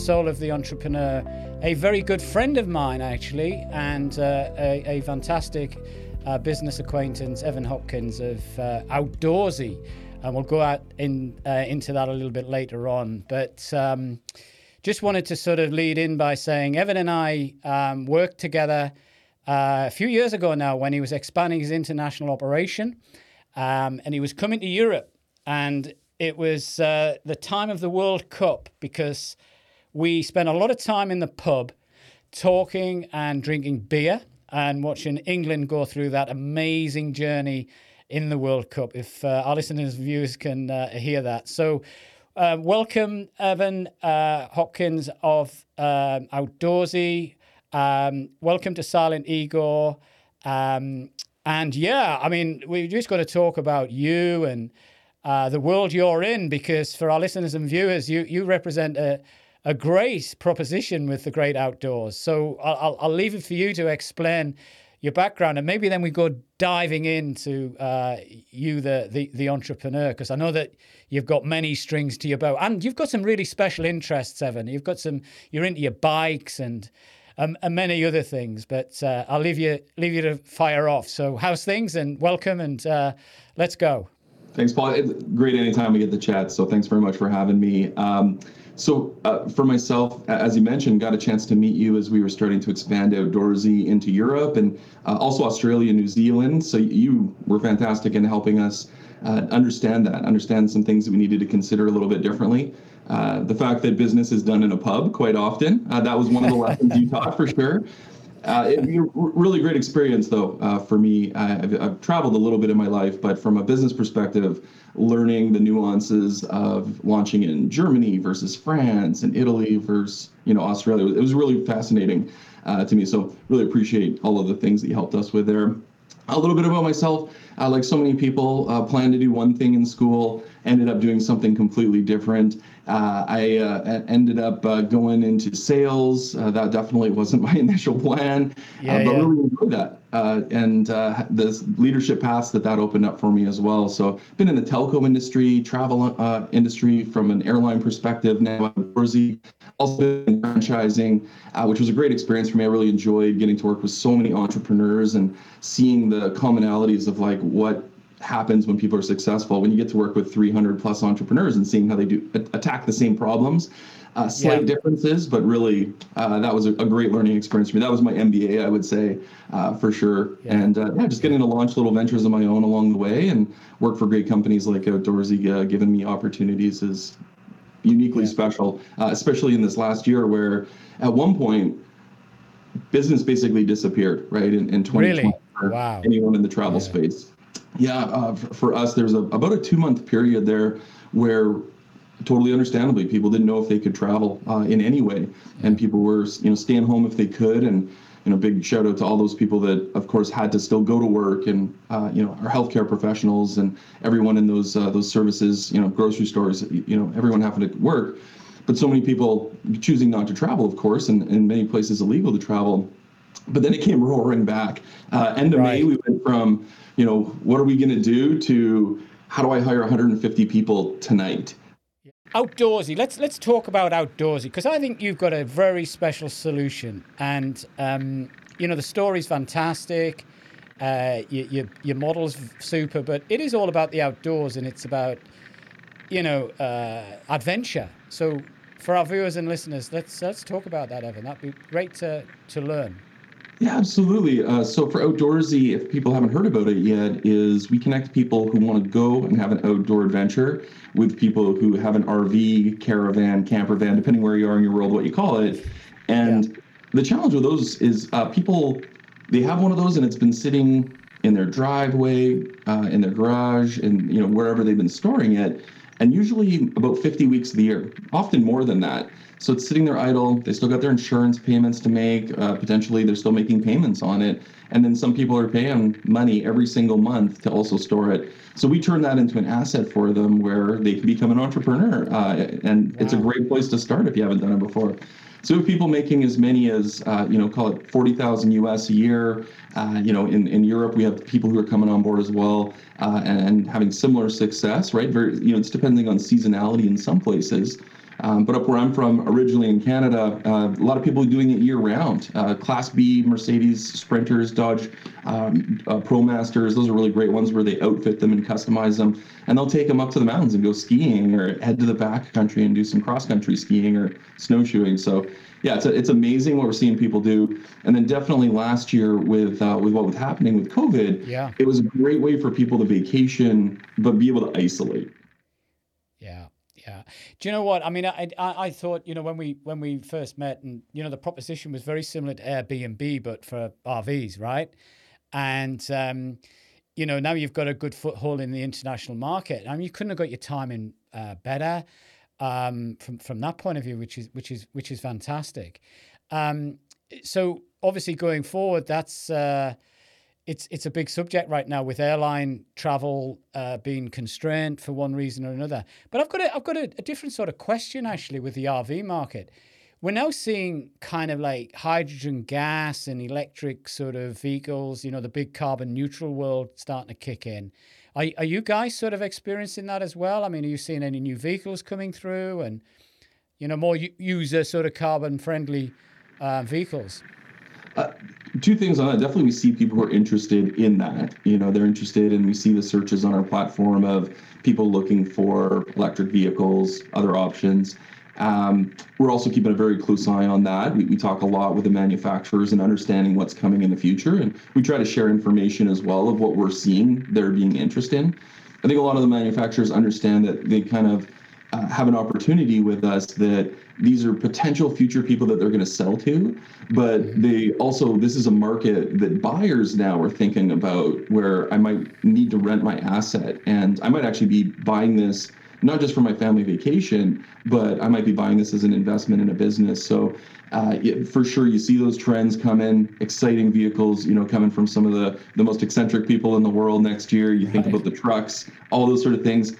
[0.00, 1.22] Soul of the Entrepreneur,
[1.62, 5.78] a very good friend of mine, actually, and uh, a, a, fantastic
[6.24, 9.76] uh, business acquaintance, Evan Hopkins of uh, Outdoorsy.
[10.22, 13.24] And we'll go out in, uh, into that a little bit later on.
[13.28, 14.20] But um,
[14.82, 18.92] just wanted to sort of lead in by saying Evan and I um, worked together
[19.46, 22.96] uh, a few years ago now when he was expanding his international operation.
[23.54, 25.14] Um, and he was coming to Europe.
[25.46, 29.36] And it was uh, the time of the World Cup because
[29.92, 31.72] we spent a lot of time in the pub
[32.30, 37.68] talking and drinking beer and watching England go through that amazing journey
[38.08, 38.92] in the World Cup.
[38.94, 41.48] If uh, our listeners and viewers can uh, hear that.
[41.48, 41.82] So,
[42.36, 47.34] uh, welcome, Evan uh, Hopkins of um, Outdoorsy.
[47.72, 49.98] Um, welcome to Silent Igor.
[50.44, 51.10] Um,
[51.44, 54.70] and yeah, I mean, we're just going to talk about you and
[55.24, 59.20] uh, the world you're in, because for our listeners and viewers, you you represent a
[59.64, 62.16] a great proposition with the great outdoors.
[62.16, 64.56] So I'll, I'll leave it for you to explain
[65.02, 68.18] your background, and maybe then we go diving into uh,
[68.50, 70.74] you, the the, the entrepreneur, because I know that
[71.08, 74.66] you've got many strings to your bow, and you've got some really special interests, Evan.
[74.66, 75.22] You've got some.
[75.52, 76.90] You're into your bikes and.
[77.38, 81.08] Um, and many other things, but uh, I'll leave you leave you to fire off.
[81.08, 81.96] So, how's things?
[81.96, 83.14] And welcome, and uh,
[83.56, 84.10] let's go.
[84.52, 85.00] Thanks, Paul.
[85.34, 86.52] Great anytime we get the chat.
[86.52, 87.94] So thanks very much for having me.
[87.94, 88.40] Um,
[88.80, 92.22] so uh, for myself, as you mentioned, got a chance to meet you as we
[92.22, 96.64] were starting to expand outdoorsy into Europe and uh, also Australia, New Zealand.
[96.64, 98.88] So you were fantastic in helping us
[99.22, 102.74] uh, understand that, understand some things that we needed to consider a little bit differently.
[103.08, 106.30] Uh, the fact that business is done in a pub quite often, uh, that was
[106.30, 107.82] one of the lessons you taught for sure.
[108.44, 108.80] Uh, it,
[109.14, 111.32] really great experience though uh, for me.
[111.34, 115.52] I've, I've, traveled a little bit in my life, but from a business perspective, learning
[115.52, 121.20] the nuances of launching in Germany versus France and Italy versus you know Australia, it
[121.20, 122.32] was really fascinating
[122.64, 123.04] uh, to me.
[123.04, 125.74] So really appreciate all of the things that you helped us with there.
[126.28, 127.34] A little bit about myself.
[127.58, 131.00] Uh, like so many people, uh, planned to do one thing in school, ended up
[131.00, 132.62] doing something completely different.
[132.90, 136.34] Uh, I uh, ended up uh, going into sales.
[136.34, 139.18] Uh, that definitely wasn't my initial plan, yeah, uh, but yeah.
[139.18, 139.96] really enjoyed that.
[140.12, 143.88] Uh, and the leadership paths that that opened up for me as well.
[143.88, 146.16] So, been in the telco industry, travel
[146.50, 148.40] industry from an airline perspective.
[148.40, 149.38] Now, Outdoorsy,
[149.78, 151.28] also in franchising,
[151.66, 152.64] which was a great experience for me.
[152.64, 157.20] I really enjoyed getting to work with so many entrepreneurs and seeing the commonalities of
[157.20, 157.88] like what
[158.20, 161.66] happens when people are successful when you get to work with 300 plus entrepreneurs and
[161.66, 163.70] seeing how they do attack the same problems
[164.16, 164.74] uh, slight yeah.
[164.74, 168.02] differences but really uh, that was a, a, great learning experience for me that was
[168.02, 169.16] my mba i would say
[169.52, 170.54] uh, for sure yeah.
[170.54, 173.28] and uh, yeah just getting to launch little ventures of my own along the way
[173.28, 177.16] and work for great companies like outdoorsy giving me opportunities is
[177.84, 178.30] uniquely yeah.
[178.30, 180.66] special uh, especially in this last year where
[181.00, 181.78] at one point
[182.90, 185.72] business basically disappeared right in, in 2020 really?
[185.72, 186.02] wow.
[186.04, 187.32] anyone in the travel space
[187.78, 190.80] yeah, uh, for us, there's a, about a two month period there
[191.12, 191.56] where
[192.24, 195.28] totally understandably people didn't know if they could travel uh, in any way.
[195.62, 197.64] And people were you know staying home if they could.
[197.64, 197.90] And
[198.24, 200.82] you know big shout out to all those people that of course had to still
[200.82, 204.90] go to work and uh, you know our healthcare professionals and everyone in those uh,
[204.90, 208.18] those services you know grocery stores you know everyone having to work.
[208.66, 212.32] But so many people choosing not to travel of course and in many places illegal
[212.32, 212.88] to travel
[213.48, 215.80] but then it came roaring back uh, end of right.
[215.80, 216.66] may we went from
[217.00, 220.96] you know, what are we going to do to how do I hire 150 people
[220.98, 221.54] tonight?
[222.34, 222.94] Outdoorsy.
[222.94, 227.64] Let's let's talk about outdoorsy because I think you've got a very special solution, and
[227.78, 230.26] um, you know the story's fantastic.
[230.78, 234.84] Uh, your, your, your model's super, but it is all about the outdoors and it's
[234.84, 235.18] about
[236.10, 237.88] you know uh, adventure.
[238.10, 238.40] So
[238.78, 241.24] for our viewers and listeners, let's let's talk about that, Evan.
[241.24, 243.00] That'd be great to to learn.
[243.60, 244.42] Yeah, absolutely.
[244.42, 248.50] Uh, so for Outdoorsy, if people haven't heard about it yet, is we connect people
[248.50, 250.64] who want to go and have an outdoor adventure
[250.94, 254.72] with people who have an RV, caravan, camper van, depending where you are in your
[254.72, 255.66] world, what you call it.
[256.08, 256.56] And yeah.
[256.94, 258.80] the challenge with those is uh, people
[259.28, 263.10] they have one of those and it's been sitting in their driveway, uh, in their
[263.10, 265.62] garage, and you know wherever they've been storing it,
[266.00, 269.10] and usually about 50 weeks of the year, often more than that.
[269.38, 270.40] So it's sitting there idle.
[270.40, 272.36] They still got their insurance payments to make.
[272.38, 274.42] Uh, potentially, they're still making payments on it.
[274.70, 278.32] And then some people are paying money every single month to also store it.
[278.54, 282.06] So we turn that into an asset for them where they can become an entrepreneur.
[282.12, 282.98] Uh, and wow.
[283.00, 284.96] it's a great place to start if you haven't done it before.
[285.42, 288.92] So people making as many as uh, you know, call it forty thousand US a
[288.92, 289.46] year.
[289.74, 292.30] Uh, you know, in, in Europe we have people who are coming on board as
[292.30, 294.92] well uh, and, and, having similar success.
[294.92, 297.80] Right, very you know, it's depending on seasonality in some places.
[298.22, 301.26] Um, but up where I'm from, originally in Canada, uh, a lot of people are
[301.26, 302.30] doing it year round.
[302.34, 304.90] Uh, Class B Mercedes Sprinters, Dodge
[305.24, 309.22] um, uh, ProMasters, those are really great ones where they outfit them and customize them,
[309.46, 311.94] and they'll take them up to the mountains and go skiing or head to the
[311.94, 314.98] back country and do some cross country skiing or snowshoeing.
[314.98, 315.26] So
[315.62, 317.60] yeah, it's, a, it's amazing what we're seeing people do.
[317.84, 321.66] And then definitely last year with uh, with what was happening with COVID, yeah, it
[321.66, 325.12] was a great way for people to vacation but be able to isolate.
[326.86, 327.02] Yeah.
[327.38, 327.84] Do you know what?
[327.84, 330.82] I mean, I, I, I thought you know when we when we first met, and
[330.92, 334.70] you know the proposition was very similar to Airbnb, but for RVs, right?
[335.32, 336.38] And um,
[336.96, 339.66] you know now you've got a good foothold in the international market.
[339.68, 341.84] I mean, you couldn't have got your timing uh, better
[342.40, 345.80] um, from from that point of view, which is which is which is fantastic.
[346.30, 346.78] Um,
[347.22, 349.74] so obviously going forward, that's uh,
[350.46, 355.14] it's it's a big subject right now with airline travel uh, being constrained for one
[355.14, 355.84] reason or another.
[356.10, 358.64] But I've got a, I've got a, a different sort of question actually with the
[358.64, 359.50] RV market.
[360.02, 365.20] We're now seeing kind of like hydrogen gas and electric sort of vehicles, you know,
[365.20, 367.70] the big carbon neutral world starting to kick in.
[368.16, 370.42] Are, are you guys sort of experiencing that as well?
[370.42, 372.80] I mean, are you seeing any new vehicles coming through and,
[373.58, 375.92] you know, more user sort of carbon friendly
[376.40, 377.22] uh, vehicles?
[377.96, 378.12] Uh,
[378.60, 379.20] two things on that.
[379.20, 381.34] Definitely, we see people who are interested in that.
[381.44, 385.24] You know, they're interested, and we see the searches on our platform of people looking
[385.24, 387.96] for electric vehicles, other options.
[388.36, 390.96] Um, we're also keeping a very close eye on that.
[390.96, 394.36] We, we talk a lot with the manufacturers and understanding what's coming in the future,
[394.36, 398.20] and we try to share information as well of what we're seeing they're being interested
[398.20, 398.38] in.
[398.82, 401.28] I think a lot of the manufacturers understand that they kind of
[401.72, 405.80] uh, have an opportunity with us that these are potential future people that they're going
[405.80, 406.58] to sell to
[406.90, 407.42] but mm-hmm.
[407.42, 412.24] they also this is a market that buyers now are thinking about where i might
[412.24, 415.52] need to rent my asset and i might actually be buying this
[415.82, 419.40] not just for my family vacation, but I might be buying this as an investment
[419.40, 420.04] in a business.
[420.04, 420.36] So
[420.72, 420.96] uh,
[421.30, 425.06] for sure, you see those trends come in, exciting vehicles, you know, coming from some
[425.06, 427.54] of the, the most eccentric people in the world next year.
[427.54, 427.72] You right.
[427.72, 429.76] think about the trucks, all those sort of things.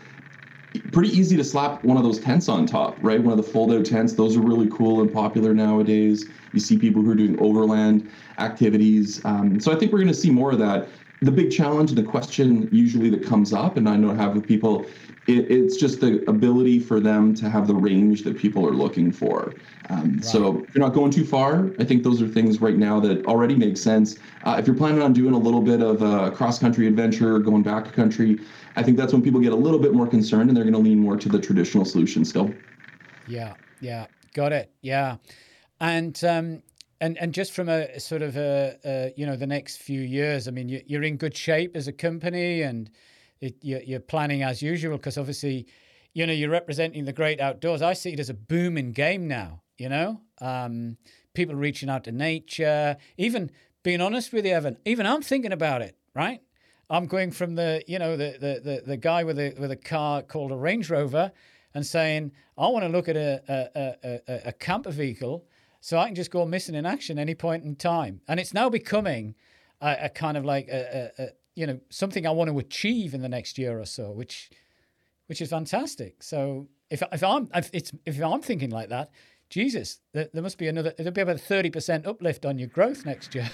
[0.92, 3.20] Pretty easy to slap one of those tents on top, right?
[3.20, 4.12] One of the fold out tents.
[4.12, 6.26] Those are really cool and popular nowadays.
[6.52, 8.08] You see people who are doing overland
[8.38, 9.24] activities.
[9.24, 10.88] Um, so I think we're going to see more of that.
[11.22, 14.34] The big challenge and the question usually that comes up, and I know I have
[14.34, 14.88] with people,
[15.30, 19.12] it, it's just the ability for them to have the range that people are looking
[19.12, 19.54] for.
[19.88, 20.24] Um, right.
[20.24, 23.24] So if you're not going too far, I think those are things right now that
[23.26, 24.18] already make sense.
[24.44, 27.92] Uh, if you're planning on doing a little bit of a cross-country adventure, going back
[27.92, 28.38] country,
[28.76, 30.80] I think that's when people get a little bit more concerned and they're going to
[30.80, 32.52] lean more to the traditional solution still.
[33.26, 34.72] Yeah, yeah, got it.
[34.82, 35.16] Yeah,
[35.80, 36.62] and um,
[37.00, 40.48] and and just from a sort of a, a you know the next few years,
[40.48, 42.90] I mean, you, you're in good shape as a company and
[43.40, 45.66] you're, you're planning as usual because obviously,
[46.12, 47.82] you know, you're representing the great outdoors.
[47.82, 49.62] I see it as a booming game now.
[49.78, 50.98] You know, um,
[51.34, 52.96] people reaching out to nature.
[53.16, 53.50] Even
[53.82, 55.96] being honest with you, Evan, even I'm thinking about it.
[56.14, 56.42] Right,
[56.90, 59.76] I'm going from the you know the the the, the guy with a with a
[59.76, 61.32] car called a Range Rover
[61.72, 63.42] and saying I want to look at a
[63.74, 65.46] a, a, a camper vehicle
[65.80, 68.20] so I can just go missing in action any point in time.
[68.28, 69.34] And it's now becoming
[69.80, 71.10] a, a kind of like a,
[71.60, 74.50] you know something I want to achieve in the next year or so, which
[75.26, 76.22] which is fantastic.
[76.22, 79.10] So if if I'm if it's if I'm thinking like that,
[79.50, 80.94] Jesus, there, there must be another.
[80.96, 83.50] There'll be about a thirty percent uplift on your growth next year.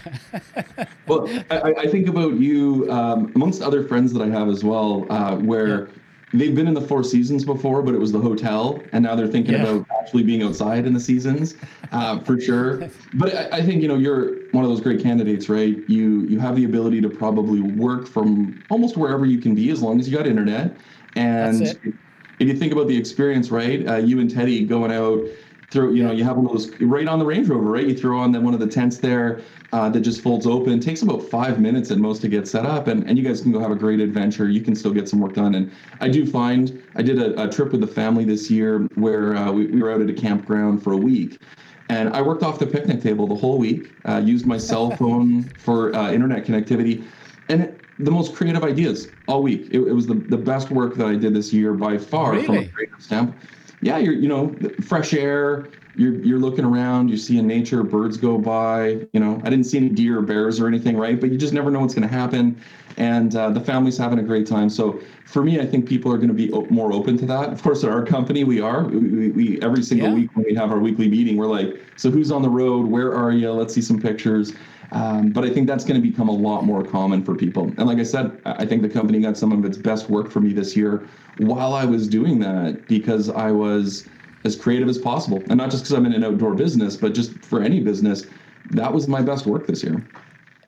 [1.08, 5.04] well, I, I, think about you um, amongst other friends that I have as well,
[5.10, 5.86] uh, where.
[5.86, 5.92] Yeah
[6.38, 9.26] they've been in the Four Seasons before, but it was the hotel, and now they're
[9.26, 9.62] thinking yeah.
[9.64, 11.56] about actually being outside in the seasons,
[11.92, 12.88] uh, for sure.
[13.14, 15.76] But I, I, think you know you're one of those great candidates, right?
[15.88, 19.82] You you have the ability to probably work from almost wherever you can be as
[19.82, 20.76] long as you got internet.
[21.16, 23.86] And if you think about the experience, right?
[23.88, 25.24] Uh, you and Teddy going out
[25.70, 27.96] throw you know you have one of those right on the range rover right you
[27.96, 29.40] throw on the, one of the tents there
[29.72, 30.72] uh, that just folds open.
[30.72, 33.40] It takes about five minutes at most to get set up and, and you guys
[33.40, 34.48] can go have a great adventure.
[34.48, 35.54] You can still get some work done.
[35.54, 39.36] And i do find i did a, a trip with the family this year where
[39.36, 41.40] uh, we, we were out at a campground for a week.
[41.88, 45.44] And i worked off the picnic table the whole week uh, used my cell phone
[45.58, 47.04] for uh, internet connectivity.
[47.48, 49.68] And the most creative ideas all week.
[49.70, 52.44] It, it was the, the best work that i did this year by far really?
[52.44, 53.40] from a creative standpoint
[53.80, 55.68] yeah, you're you know fresh air.
[55.96, 57.08] You're you're looking around.
[57.08, 57.82] you see in nature.
[57.82, 59.06] Birds go by.
[59.12, 61.20] You know, I didn't see any deer or bears or anything, right?
[61.20, 62.60] But you just never know what's going to happen.
[62.98, 64.70] And uh, the family's having a great time.
[64.70, 67.50] So for me, I think people are going to be more open to that.
[67.50, 68.84] Of course, at our company, we are.
[68.84, 70.14] We, we, we every single yeah.
[70.14, 72.86] week when we have our weekly meeting, we're like, so who's on the road?
[72.86, 73.50] Where are you?
[73.52, 74.54] Let's see some pictures.
[74.92, 77.74] Um, but I think that's going to become a lot more common for people.
[77.76, 80.40] And like I said, I think the company got some of its best work for
[80.40, 84.08] me this year while I was doing that because I was
[84.46, 85.42] as creative as possible.
[85.48, 88.24] And not just because I'm in an outdoor business, but just for any business,
[88.70, 90.06] that was my best work this year.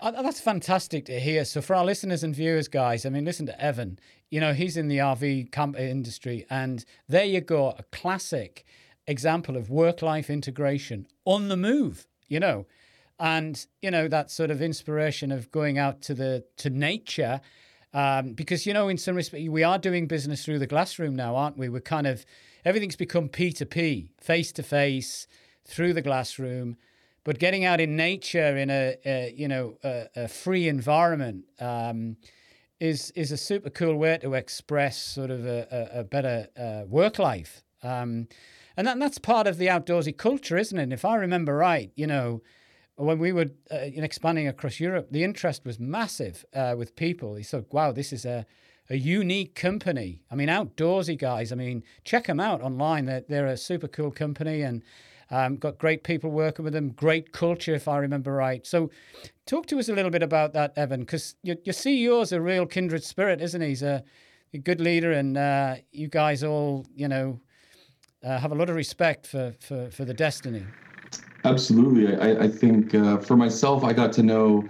[0.00, 1.44] Uh, that's fantastic to hear.
[1.44, 3.98] So, for our listeners and viewers, guys, I mean, listen to Evan.
[4.30, 8.64] You know, he's in the RV camp industry, and there you go, a classic
[9.08, 12.66] example of work life integration on the move, you know.
[13.18, 17.40] And, you know, that sort of inspiration of going out to the to nature.
[17.92, 21.16] Um, because, you know, in some respect, we are doing business through the glass room
[21.16, 21.68] now, aren't we?
[21.68, 22.24] We're kind of,
[22.64, 25.26] everything's become P2P, face to face,
[25.64, 26.76] through the glass room
[27.24, 32.16] but getting out in nature in a, a you know a, a free environment um,
[32.80, 37.18] is is a super cool way to express sort of a, a better uh, work
[37.18, 37.62] life.
[37.82, 38.28] Um,
[38.78, 40.84] and that, that's part of the outdoorsy culture, isn't it?
[40.84, 42.42] And if I remember right, you know,
[42.96, 47.34] when we were uh, expanding across Europe, the interest was massive uh, with people.
[47.34, 48.46] They thought, wow, this is a,
[48.90, 50.22] a unique company.
[50.30, 51.52] I mean, outdoorsy guys.
[51.52, 53.04] I mean, check them out online.
[53.04, 54.82] They're, they're a super cool company and
[55.30, 58.66] um, got great people working with them, great culture, if I remember right.
[58.66, 58.90] So,
[59.46, 62.40] talk to us a little bit about that, Evan, because your, your CEO is a
[62.40, 63.68] real kindred spirit, isn't he?
[63.68, 64.02] He's a,
[64.54, 67.40] a good leader, and uh, you guys all, you know,
[68.24, 70.64] uh, have a lot of respect for, for, for the destiny.
[71.44, 72.16] Absolutely.
[72.16, 74.66] I, I think uh, for myself, I got to know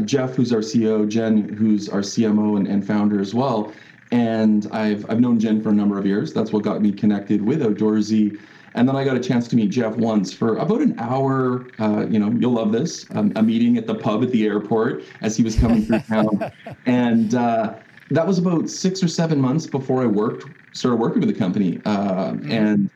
[0.00, 3.72] Jeff, who's our CEO, Jen, who's our CMO and, and founder as well.
[4.10, 6.32] And I've, I've known Jen for a number of years.
[6.32, 8.38] That's what got me connected with Outdoorsy.
[8.74, 11.66] And then I got a chance to meet Jeff once for about an hour.
[11.78, 13.06] Uh, you know, you'll love this.
[13.14, 16.52] Um, a meeting at the pub at the airport as he was coming through town,
[16.86, 17.74] and uh,
[18.10, 21.80] that was about six or seven months before I worked, started working with the company.
[21.84, 22.52] Uh, mm-hmm.
[22.52, 22.90] And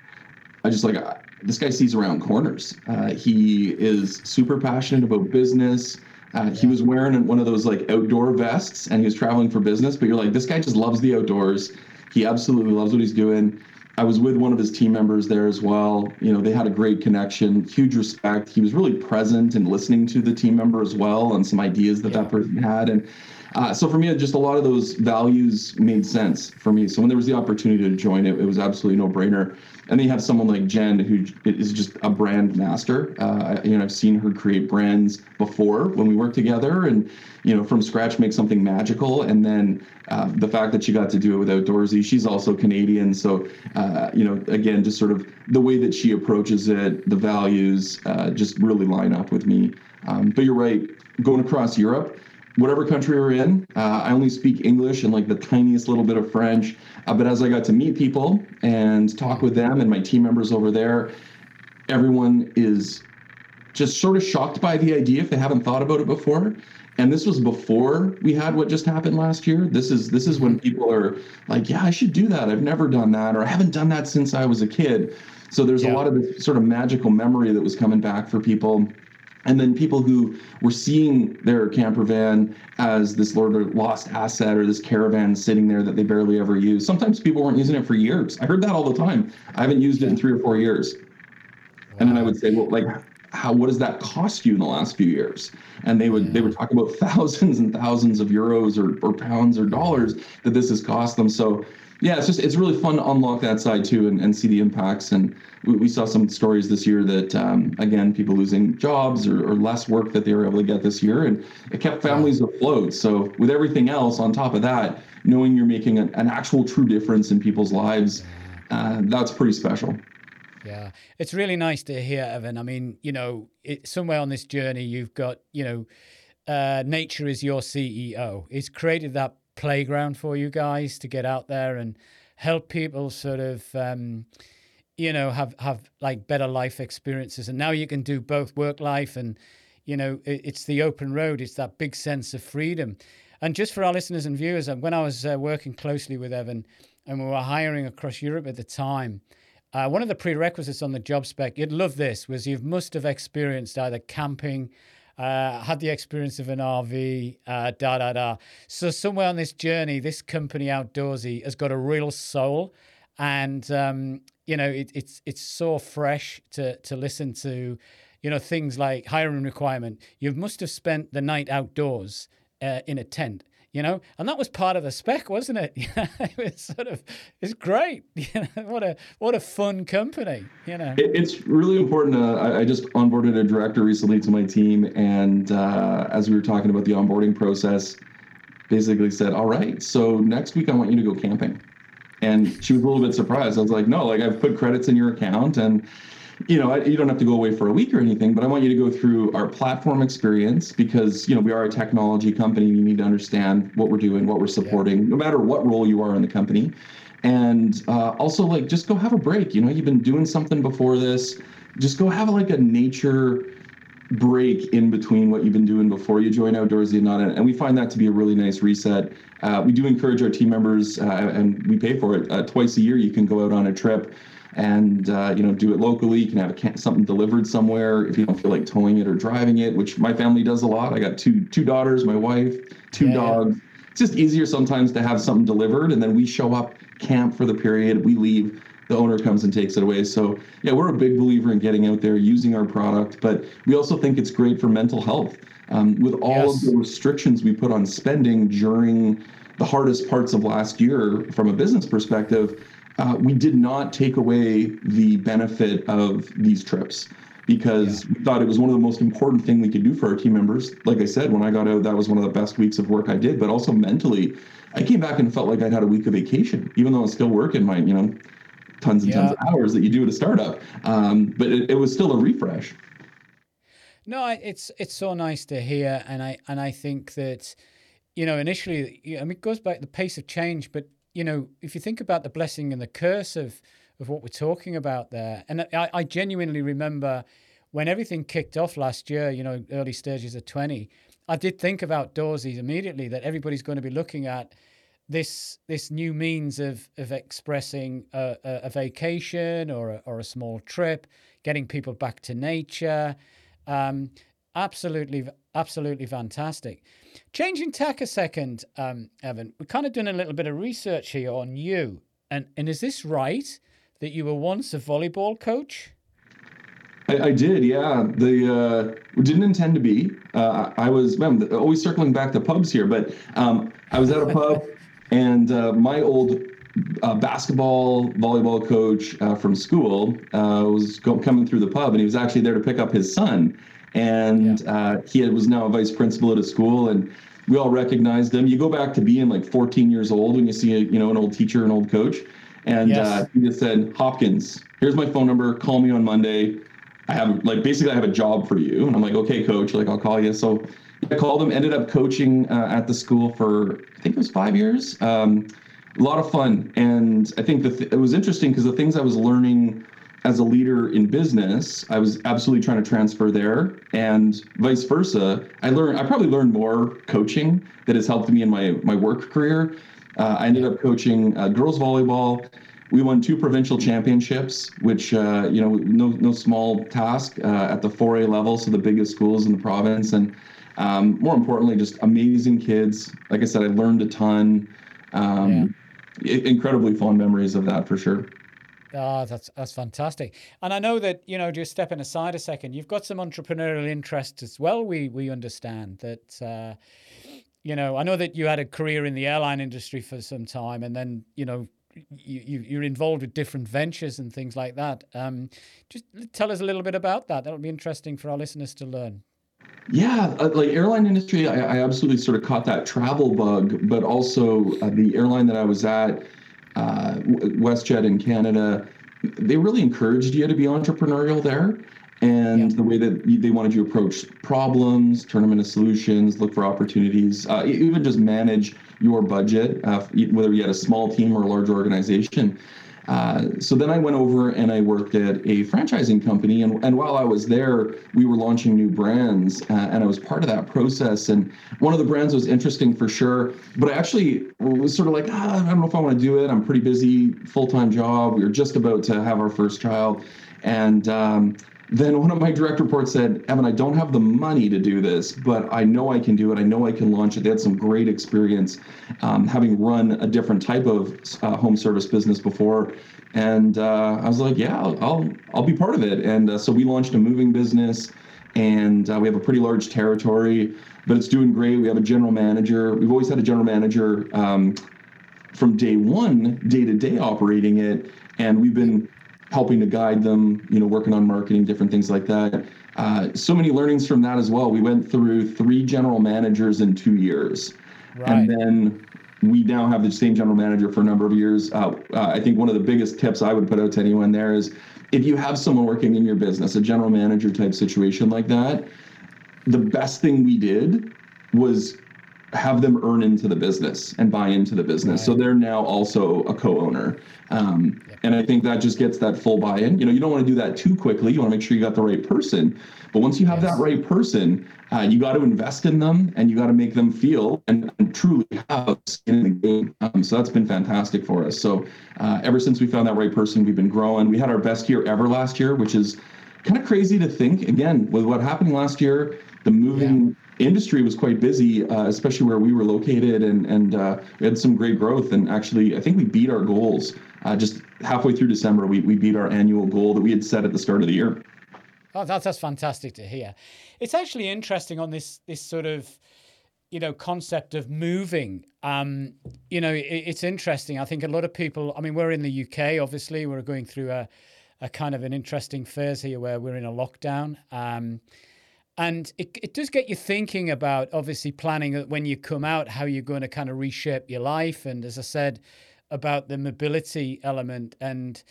[0.65, 0.97] I just like
[1.43, 2.79] this guy sees around corners.
[2.87, 5.99] Uh, he is super passionate about business.
[6.35, 9.61] Uh, he was wearing one of those like outdoor vests and he was traveling for
[9.61, 11.73] business, but you're like, this guy just loves the outdoors.
[12.13, 13.61] He absolutely loves what he's doing.
[13.99, 16.11] I was with one of his team members there as well.
[16.21, 18.49] You know, they had a great connection, huge respect.
[18.49, 22.01] He was really present and listening to the team member as well and some ideas
[22.03, 22.23] that yeah.
[22.23, 22.89] that person had.
[22.89, 23.07] And
[23.55, 26.89] uh, so for me, just a lot of those values made sense for me.
[26.89, 29.57] So when there was the opportunity to join it, it was absolutely no brainer.
[29.89, 33.17] And then you have someone like Jen, who is just a brand master.
[33.19, 37.11] Uh, you know, I've seen her create brands before when we worked together, and
[37.43, 39.23] you know, from scratch make something magical.
[39.23, 42.55] And then uh, the fact that she got to do it with Outdoorsy, she's also
[42.55, 47.09] Canadian, so uh, you know, again, just sort of the way that she approaches it,
[47.09, 49.77] the values, uh, just really line up with me.
[50.07, 50.89] Um, but you're right,
[51.23, 52.21] going across Europe
[52.57, 53.67] whatever country we're in.
[53.77, 56.77] Uh, I only speak English and like the tiniest little bit of French.
[57.07, 60.23] Uh, but as I got to meet people and talk with them and my team
[60.23, 61.11] members over there,
[61.89, 63.05] everyone is
[63.73, 66.55] just sort of shocked by the idea if they haven't thought about it before.
[66.99, 69.67] And this was before we had what just happened last year.
[69.67, 71.17] This is this is when people are
[71.49, 72.51] like, yeah, I should do that.
[72.51, 75.17] I've never done that, or I haven't done that since I was a kid.
[75.49, 75.93] So there's yeah.
[75.93, 78.93] a lot of this sort of magical memory that was coming back for people
[79.45, 84.81] and then people who were seeing their camper van as this lost asset or this
[84.81, 86.87] caravan sitting there that they barely ever use.
[86.87, 88.39] Sometimes people weren't using it for years.
[88.39, 89.33] I heard that all the time.
[89.55, 90.95] I haven't used it in three or four years.
[90.95, 91.97] Wow.
[91.99, 92.85] And then I would say, well, like,
[93.33, 95.53] how what does that cost you in the last few years?
[95.85, 96.33] And they would yeah.
[96.33, 100.51] they would talk about thousands and thousands of euros or, or pounds or dollars that
[100.55, 101.29] this has cost them.
[101.29, 101.65] So
[102.03, 104.59] yeah, it's just it's really fun to unlock that side too and, and see the
[104.59, 105.13] impacts.
[105.13, 109.49] And we, we saw some stories this year that um, again people losing jobs or,
[109.49, 112.41] or, less work that they were able to get this year, and it kept families
[112.41, 112.93] afloat.
[112.93, 116.87] So with everything else on top of that, knowing you're making an, an actual true
[116.87, 118.25] difference in people's lives,
[118.73, 119.97] uh, that's pretty special.
[120.67, 120.91] Yeah,
[121.21, 122.59] it's really nice to hear, Evan.
[122.59, 125.87] I mean, you know, it, somewhere on this journey, you've got, you know,
[126.49, 128.47] uh, nature is your CEO.
[128.51, 131.97] It's created that playground for you guys to get out there and
[132.37, 134.25] help people sort of um,
[134.97, 137.49] you know have have like better life experiences.
[137.49, 139.39] And now you can do both work life and
[139.85, 141.41] you know it, it's the open road.
[141.41, 142.97] It's that big sense of freedom.
[143.43, 146.33] And just for our listeners and viewers uh, when i was uh, working closely with
[146.33, 146.65] evan
[147.07, 149.21] and we were hiring across europe at the time
[149.75, 152.95] uh, one of the prerequisites on the job spec you'd love this was you must
[152.95, 154.71] have experienced either camping
[155.23, 158.37] uh, had the experience of an RV, uh, da da da.
[158.67, 162.75] So somewhere on this journey, this company outdoorsy has got a real soul,
[163.21, 167.79] and um, you know it, it's it's so fresh to to listen to,
[168.21, 170.03] you know things like hiring requirement.
[170.19, 172.27] You must have spent the night outdoors
[172.61, 175.73] uh, in a tent you know, and that was part of the spec, wasn't it?
[175.77, 177.03] it was sort of,
[177.41, 178.05] it's great.
[178.15, 180.45] You know, what a what a fun company.
[180.67, 182.17] You know, it, it's really important.
[182.17, 186.37] Uh, I, I, just onboarded a director recently to my team, and uh, as we
[186.37, 187.97] were talking about the onboarding process,
[188.71, 191.61] basically said, "All right, so next week I want you to go camping."
[192.23, 193.59] And she was a little bit surprised.
[193.59, 195.87] I was like, no, like I've put credits in your account and
[196.49, 198.47] you know, you don't have to go away for a week or anything, but I
[198.47, 202.33] want you to go through our platform experience because, you know, we are a technology
[202.33, 202.67] company.
[202.67, 205.09] You need to understand what we're doing, what we're supporting, yeah.
[205.09, 206.73] no matter what role you are in the company.
[207.23, 209.55] And uh, also, like, just go have a break.
[209.55, 211.41] You know, you've been doing something before this.
[211.79, 213.45] Just go have like a nature
[214.13, 217.21] break in between what you've been doing before you join Outdoorsy and not.
[217.21, 219.13] And we find that to be a really nice reset.
[219.43, 222.31] Uh, we do encourage our team members, uh, and we pay for it.
[222.31, 224.13] Uh, twice a year, you can go out on a trip
[224.55, 226.21] and uh, you know do it locally.
[226.21, 229.15] You can have a, something delivered somewhere if you don't feel like towing it or
[229.15, 230.93] driving it, which my family does a lot.
[230.93, 232.57] I got two two daughters, my wife,
[232.91, 233.61] two yeah, dogs.
[233.91, 237.45] It's just easier sometimes to have something delivered, and then we show up, camp for
[237.45, 238.63] the period, we leave.
[238.89, 240.05] The owner comes and takes it away.
[240.05, 243.75] So yeah, we're a big believer in getting out there, using our product, but we
[243.75, 245.37] also think it's great for mental health.
[245.69, 246.67] Um, with all yes.
[246.67, 249.25] of the restrictions we put on spending during
[249.57, 252.63] the hardest parts of last year from a business perspective,
[252.99, 257.09] uh, we did not take away the benefit of these trips
[257.47, 258.13] because yeah.
[258.17, 260.17] we thought it was one of the most important thing we could do for our
[260.17, 260.73] team members.
[260.85, 262.89] Like I said, when I got out, that was one of the best weeks of
[262.91, 263.41] work I did.
[263.41, 264.37] But also mentally,
[264.75, 267.03] I came back and felt like I'd had a week of vacation, even though I
[267.03, 268.15] was still working my, you know,
[268.81, 269.21] tons and yeah.
[269.21, 270.61] tons of hours that you do at a startup.
[270.85, 272.75] Um, but it, it was still a refresh.
[274.07, 277.55] No, it's it's so nice to hear, and I and I think that,
[278.17, 281.49] you know, initially, I mean, it goes back the pace of change, but you know,
[281.61, 283.61] if you think about the blessing and the curse of
[284.01, 287.25] of what we're talking about there, and I, I genuinely remember
[287.71, 290.89] when everything kicked off last year, you know, early stages of twenty,
[291.29, 294.55] I did think about Outdoorsy immediately that everybody's going to be looking at
[295.09, 300.25] this this new means of of expressing a, a, a vacation or a, or a
[300.25, 301.07] small trip,
[301.43, 303.15] getting people back to nature.
[303.67, 304.11] Um,
[304.55, 306.83] absolutely, absolutely fantastic.
[307.33, 309.53] Changing tack a second, um, Evan.
[309.59, 312.81] We're kind of doing a little bit of research here on you, and and is
[312.81, 313.59] this right
[314.01, 315.91] that you were once a volleyball coach?
[317.09, 318.07] I, I did, yeah.
[318.09, 320.11] The uh, didn't intend to be.
[320.35, 324.23] Uh, I was man, always circling back to pubs here, but um, I was at
[324.23, 324.65] a pub,
[325.11, 326.41] and uh, my old
[327.03, 331.99] uh, basketball volleyball coach uh, from school uh, was go- coming through the pub, and
[331.99, 333.59] he was actually there to pick up his son
[333.95, 334.73] and yeah.
[334.73, 337.15] uh, he was now a vice principal at a school and
[337.49, 338.47] we all recognized him.
[338.47, 341.11] You go back to being like 14 years old when you see a you know
[341.11, 342.17] an old teacher an old coach
[342.65, 343.07] and yes.
[343.07, 345.55] uh, he just said hopkins here's my phone number.
[345.55, 346.61] Call me on monday.
[347.09, 348.87] I have like basically i have a job for you.
[348.87, 350.33] And i'm like okay coach like i'll call you.
[350.33, 350.67] So
[351.11, 354.31] i called him ended up coaching uh, at the school for i think it was
[354.31, 355.01] five years.
[355.03, 355.49] Um,
[355.99, 356.73] a lot of fun.
[356.77, 359.85] And i think that th- it was interesting because the things i was learning
[360.25, 365.49] as a leader in business, I was absolutely trying to transfer there, and vice versa.
[365.63, 369.31] I learned, I probably learned more coaching that has helped me in my my work
[369.31, 369.77] career.
[370.17, 372.53] Uh, I ended up coaching uh, girls volleyball.
[372.91, 377.83] We won two provincial championships, which uh, you know, no no small task uh, at
[377.83, 380.37] the 4A level, so the biggest schools in the province, and
[380.77, 383.17] um, more importantly, just amazing kids.
[383.29, 384.69] Like I said, I learned a ton.
[385.13, 385.75] Um,
[386.21, 386.37] yeah.
[386.37, 388.33] Incredibly fond memories of that for sure.
[388.95, 390.35] Ah, that's that's fantastic.
[390.61, 393.89] And I know that you know, just stepping aside a second, you've got some entrepreneurial
[393.89, 394.85] interest as well.
[394.85, 396.43] We we understand that.
[396.43, 396.75] Uh,
[397.65, 400.45] you know, I know that you had a career in the airline industry for some
[400.45, 401.69] time, and then you know
[402.15, 405.05] you, you're involved with different ventures and things like that.
[405.15, 405.51] Um,
[405.91, 407.45] just tell us a little bit about that.
[407.45, 409.23] That'll be interesting for our listeners to learn.
[409.91, 414.05] Yeah, uh, like airline industry, I, I, absolutely sort of caught that travel bug, but
[414.05, 416.23] also uh, the airline that I was at
[416.77, 418.87] uh, WestJet in Canada,
[419.23, 421.79] they really encouraged you to be entrepreneurial there.
[422.23, 422.77] And yeah.
[422.77, 426.65] the way that they wanted you to approach problems, turn them into solutions, look for
[426.65, 431.43] opportunities, uh, even just manage your budget, uh, whether you had a small team or
[431.43, 432.57] a large organization.
[433.09, 436.63] Uh, so then I went over and I worked at a franchising company.
[436.63, 440.19] And, and while I was there, we were launching new brands, uh, and I was
[440.19, 441.29] part of that process.
[441.29, 445.15] And one of the brands was interesting for sure, but I actually was sort of
[445.15, 446.49] like, ah, I don't know if I want to do it.
[446.49, 448.35] I'm pretty busy, full time job.
[448.35, 450.25] We were just about to have our first child.
[450.63, 451.57] And um,
[451.93, 455.03] then one of my direct reports said, Evan, I don't have the money to do
[455.03, 456.59] this, but I know I can do it.
[456.59, 457.43] I know I can launch it.
[457.43, 458.79] They had some great experience
[459.21, 462.97] um, having run a different type of uh, home service business before.
[463.35, 466.25] And uh, I was like, yeah, I'll, I'll, be part of it.
[466.25, 468.15] And uh, so we launched a moving business
[468.55, 470.75] and uh, we have a pretty large territory,
[471.07, 471.77] but it's doing great.
[471.77, 472.95] We have a general manager.
[472.95, 474.77] We've always had a general manager um,
[475.53, 478.11] from day one, day to day operating it.
[478.39, 479.09] And we've been
[479.53, 482.65] helping to guide them, you know, working on marketing, different things like that.
[482.97, 484.71] Uh, so many learnings from that as well.
[484.71, 487.75] We went through three general managers in two years.
[488.17, 488.31] Right.
[488.31, 489.07] And then
[489.43, 491.71] we now have the same general manager for a number of years.
[491.73, 494.33] Uh, uh, I think one of the biggest tips I would put out to anyone
[494.33, 494.75] there is
[495.11, 498.89] if you have someone working in your business, a general manager type situation like that,
[499.67, 501.13] the best thing we did
[501.53, 502.02] was
[502.53, 505.21] have them earn into the business and buy into the business.
[505.21, 505.27] Right.
[505.27, 507.19] So they're now also a co-owner.
[507.51, 508.19] Um, yep.
[508.23, 509.99] And I think that just gets that full buy-in.
[509.99, 511.33] You know, you don't want to do that too quickly.
[511.33, 512.79] You want to make sure you got the right person.
[513.13, 513.73] But once you have yes.
[513.73, 516.95] that right person, uh, you got to invest in them and you got to make
[516.95, 519.95] them feel and, and truly have skin in the game.
[520.01, 521.59] Um, so that's been fantastic for us.
[521.59, 521.87] So
[522.21, 524.29] uh, ever since we found that right person, we've been growing.
[524.29, 526.19] We had our best year ever last year, which is
[526.65, 527.69] kind of crazy to think.
[527.69, 532.47] Again, with what happened last year, the moving yeah industry was quite busy, uh, especially
[532.47, 535.33] where we were located, and and uh, we had some great growth.
[535.33, 537.15] And actually, I think we beat our goals.
[537.45, 540.65] Uh, just halfway through December, we we beat our annual goal that we had set
[540.65, 541.43] at the start of the year.
[542.15, 543.55] Oh, that's that's fantastic to hear.
[544.01, 546.09] It's actually interesting on this this sort of
[546.93, 549.33] you know concept of moving um
[549.71, 552.43] you know it, it's interesting i think a lot of people i mean we're in
[552.43, 554.29] the uk obviously we're going through a,
[554.83, 558.21] a kind of an interesting phase here where we're in a lockdown um
[558.99, 563.05] and it, it does get you thinking about obviously planning when you come out how
[563.05, 565.61] you're going to kind of reshape your life and as i said
[566.11, 568.43] about the mobility element and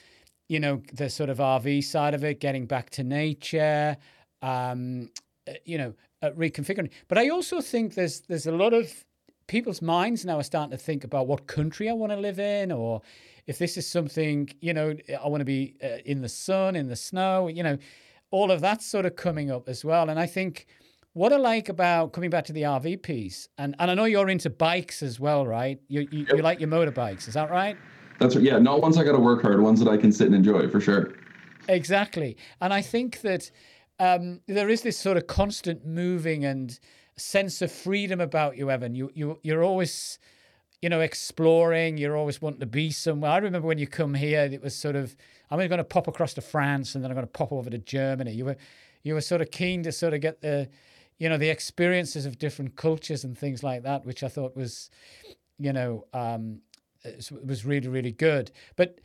[0.49, 3.95] you know the sort of rv side of it getting back to nature
[4.41, 5.09] um,
[5.47, 6.89] uh, you know uh, reconfiguring.
[7.07, 9.05] But i also think there's there's a lot of
[9.47, 12.71] people's minds now are starting to think about what country i want to live in
[12.71, 13.01] or
[13.47, 16.87] if this is something you know i want to be uh, in the sun in
[16.87, 17.77] the snow you know
[18.31, 20.09] all of that's sort of coming up as well.
[20.09, 20.65] And I think
[21.13, 24.29] what I like about coming back to the RV piece, and, and I know you're
[24.29, 25.79] into bikes as well, right?
[25.89, 26.37] You, you, yep.
[26.37, 27.77] you like your motorbikes, is that right?
[28.19, 28.43] That's right.
[28.43, 30.69] Yeah, not ones I got to work hard, ones that I can sit and enjoy
[30.69, 31.13] for sure.
[31.67, 32.37] Exactly.
[32.61, 33.51] And I think that
[33.99, 36.79] um, there is this sort of constant moving and
[37.17, 38.95] sense of freedom about you, Evan.
[38.95, 40.17] You, you, you're always,
[40.81, 41.97] you know, exploring.
[41.97, 43.31] You're always wanting to be somewhere.
[43.31, 45.15] I remember when you come here, it was sort of
[45.49, 47.77] I'm going to pop across to France and then I'm going to pop over to
[47.77, 48.31] Germany.
[48.31, 48.57] You were
[49.03, 50.69] you were sort of keen to sort of get the
[51.19, 54.89] you know the experiences of different cultures and things like that, which I thought was
[55.59, 56.61] you know um,
[57.43, 58.51] was really really good.
[58.75, 59.01] But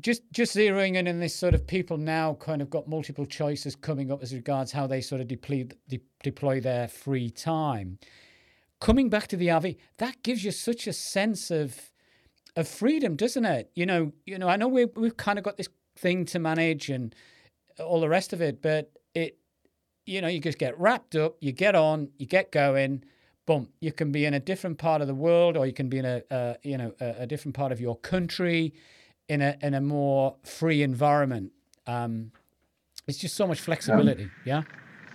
[0.00, 3.74] just just zeroing in on this sort of people now kind of got multiple choices
[3.74, 7.98] coming up as regards how they sort of deploy de- deploy their free time.
[8.80, 11.90] Coming back to the RV, that gives you such a sense of
[12.56, 13.70] of freedom, doesn't it?
[13.74, 14.48] You know, you know.
[14.48, 17.14] I know we we've kind of got this thing to manage and
[17.78, 18.62] all the rest of it.
[18.62, 19.38] But it,
[20.06, 23.04] you know, you just get wrapped up, you get on, you get going.
[23.46, 23.68] Boom!
[23.80, 26.04] You can be in a different part of the world, or you can be in
[26.04, 28.74] a, uh, you know, a, a, different part of your country,
[29.28, 31.52] in a in a more free environment.
[31.86, 32.32] Um,
[33.06, 34.28] it's just so much flexibility.
[34.44, 34.62] yeah.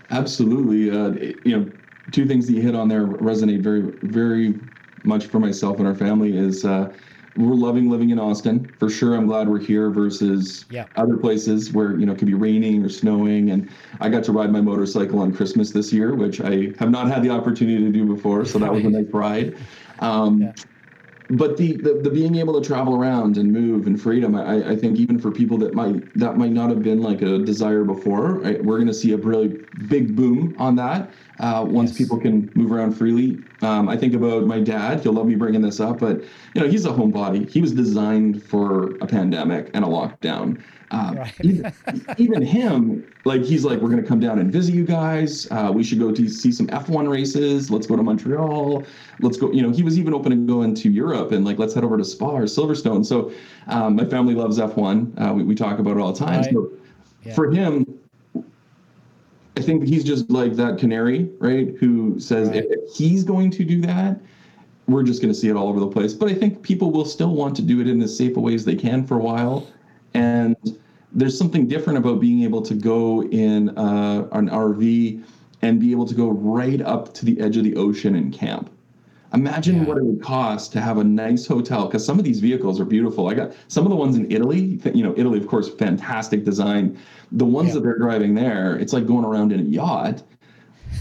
[0.09, 0.89] Absolutely.
[0.89, 1.71] Uh, you know,
[2.11, 4.59] two things that you hit on there resonate very, very
[5.03, 6.91] much for myself and our family is uh,
[7.35, 9.15] we're loving living in Austin for sure.
[9.15, 10.85] I'm glad we're here versus yeah.
[10.95, 13.51] other places where you know it could be raining or snowing.
[13.51, 17.07] And I got to ride my motorcycle on Christmas this year, which I have not
[17.07, 18.45] had the opportunity to do before.
[18.45, 19.55] So that was a nice ride.
[19.99, 20.53] Um, yeah.
[21.29, 24.75] But the, the, the being able to travel around and move and freedom, I, I
[24.75, 28.39] think even for people that might that might not have been like a desire before,
[28.39, 31.97] right, we're going to see a really big boom on that uh, once yes.
[31.97, 33.39] people can move around freely.
[33.61, 35.01] Um, I think about my dad.
[35.01, 36.21] He'll love me bringing this up, but
[36.53, 37.49] you know he's a homebody.
[37.49, 40.61] He was designed for a pandemic and a lockdown.
[40.91, 41.33] Um, right.
[41.41, 41.73] even,
[42.19, 45.47] even, him, like he's like, we're gonna come down and visit you guys.
[45.49, 47.71] Uh, we should go to see some F1 races.
[47.71, 48.83] Let's go to Montreal.
[49.19, 49.51] Let's go.
[49.51, 51.97] You know, he was even open to going to Europe and like let's head over
[51.97, 53.03] to Spa or Silverstone.
[53.03, 53.31] So
[53.67, 55.19] um, my family loves F1.
[55.19, 56.41] Uh, we, we talk about it all the time.
[56.41, 56.53] Right.
[56.53, 56.71] So
[57.23, 57.33] yeah.
[57.33, 57.92] for him,
[59.55, 61.75] I think he's just like that canary, right?
[61.79, 62.65] Who says right.
[62.69, 64.19] if he's going to do that,
[64.87, 66.13] we're just going to see it all over the place.
[66.13, 68.65] But I think people will still want to do it in as safe a ways
[68.65, 69.67] they can for a while.
[70.13, 70.55] And
[71.13, 75.23] there's something different about being able to go in uh, an RV
[75.61, 78.69] and be able to go right up to the edge of the ocean and camp.
[79.33, 79.83] Imagine yeah.
[79.85, 82.85] what it would cost to have a nice hotel because some of these vehicles are
[82.85, 83.27] beautiful.
[83.29, 84.79] I got some of the ones in Italy.
[84.93, 86.99] You know, Italy, of course, fantastic design.
[87.31, 87.75] The ones yeah.
[87.75, 90.21] that they're driving there, it's like going around in a yacht.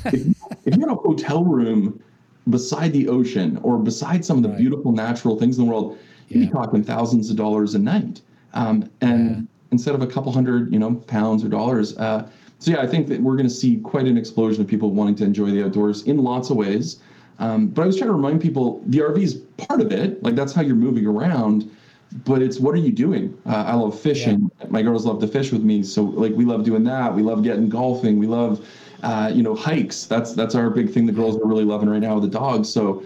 [0.07, 0.14] if,
[0.64, 2.03] if, you're in a hotel room
[2.49, 4.59] beside the ocean or beside some of the right.
[4.59, 6.38] beautiful natural things in the world, yeah.
[6.38, 8.23] you'd be talking thousands of dollars a night.
[8.55, 11.97] Um, and instead of a couple hundred, you know, pounds or dollars.
[11.99, 14.90] Uh, so yeah, I think that we're going to see quite an explosion of people
[14.92, 17.01] wanting to enjoy the outdoors in lots of ways.
[17.38, 20.23] Um, but I was trying to remind people the RV is part of it.
[20.23, 21.71] Like that's how you're moving around.
[22.25, 23.37] But it's what are you doing?
[23.47, 24.51] Uh, I love fishing.
[24.61, 24.66] Yeah.
[24.68, 27.14] My girls love to fish with me, so like we love doing that.
[27.14, 28.18] We love getting golfing.
[28.18, 28.68] We love,
[29.03, 30.05] uh, you know, hikes.
[30.05, 31.07] That's that's our big thing.
[31.07, 32.68] The girls are really loving right now with the dogs.
[32.68, 33.03] So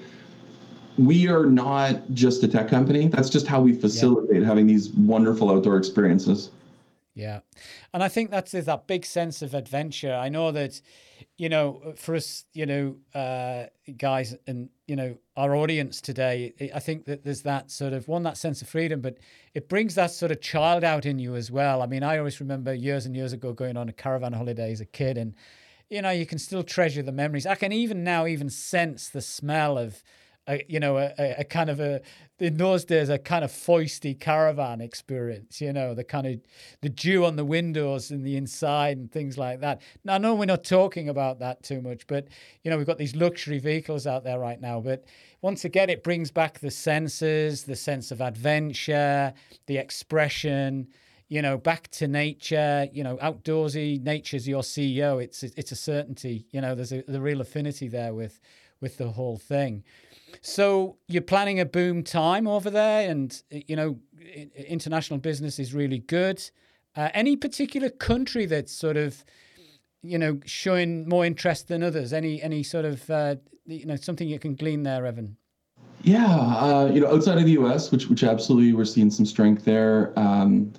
[0.98, 3.08] we are not just a tech company.
[3.08, 4.46] That's just how we facilitate yeah.
[4.46, 6.50] having these wonderful outdoor experiences.
[7.16, 7.40] Yeah.
[7.94, 10.14] And I think that's that big sense of adventure.
[10.14, 10.82] I know that,
[11.38, 16.78] you know, for us, you know, uh, guys and, you know, our audience today, I
[16.78, 19.16] think that there's that sort of one, that sense of freedom, but
[19.54, 21.80] it brings that sort of child out in you as well.
[21.80, 24.82] I mean, I always remember years and years ago going on a caravan holiday as
[24.82, 25.34] a kid and,
[25.88, 27.46] you know, you can still treasure the memories.
[27.46, 30.02] I can even now even sense the smell of,
[30.48, 32.00] a, you know, a, a, kind of a
[32.38, 35.60] in those days a kind of foisty caravan experience.
[35.60, 36.40] You know, the kind of
[36.82, 39.80] the dew on the windows and the inside and things like that.
[40.04, 42.28] Now, I know we're not talking about that too much, but
[42.62, 44.80] you know, we've got these luxury vehicles out there right now.
[44.80, 45.04] But
[45.42, 49.32] once again, it brings back the senses, the sense of adventure,
[49.66, 50.88] the expression.
[51.28, 52.86] You know, back to nature.
[52.92, 54.00] You know, outdoorsy.
[54.00, 55.20] Nature's your CEO.
[55.20, 56.46] It's it's a certainty.
[56.52, 58.38] You know, there's a the real affinity there with
[58.80, 59.82] with the whole thing.
[60.40, 63.98] So you're planning a boom time over there, and you know
[64.54, 66.42] international business is really good.
[66.96, 69.24] Uh, any particular country that's sort of
[70.02, 72.12] you know showing more interest than others?
[72.12, 73.36] Any any sort of uh,
[73.66, 75.36] you know something you can glean there, Evan?
[76.02, 79.64] Yeah, uh, you know, outside of the U.S., which which absolutely we're seeing some strength
[79.64, 80.12] there.
[80.16, 80.72] Um,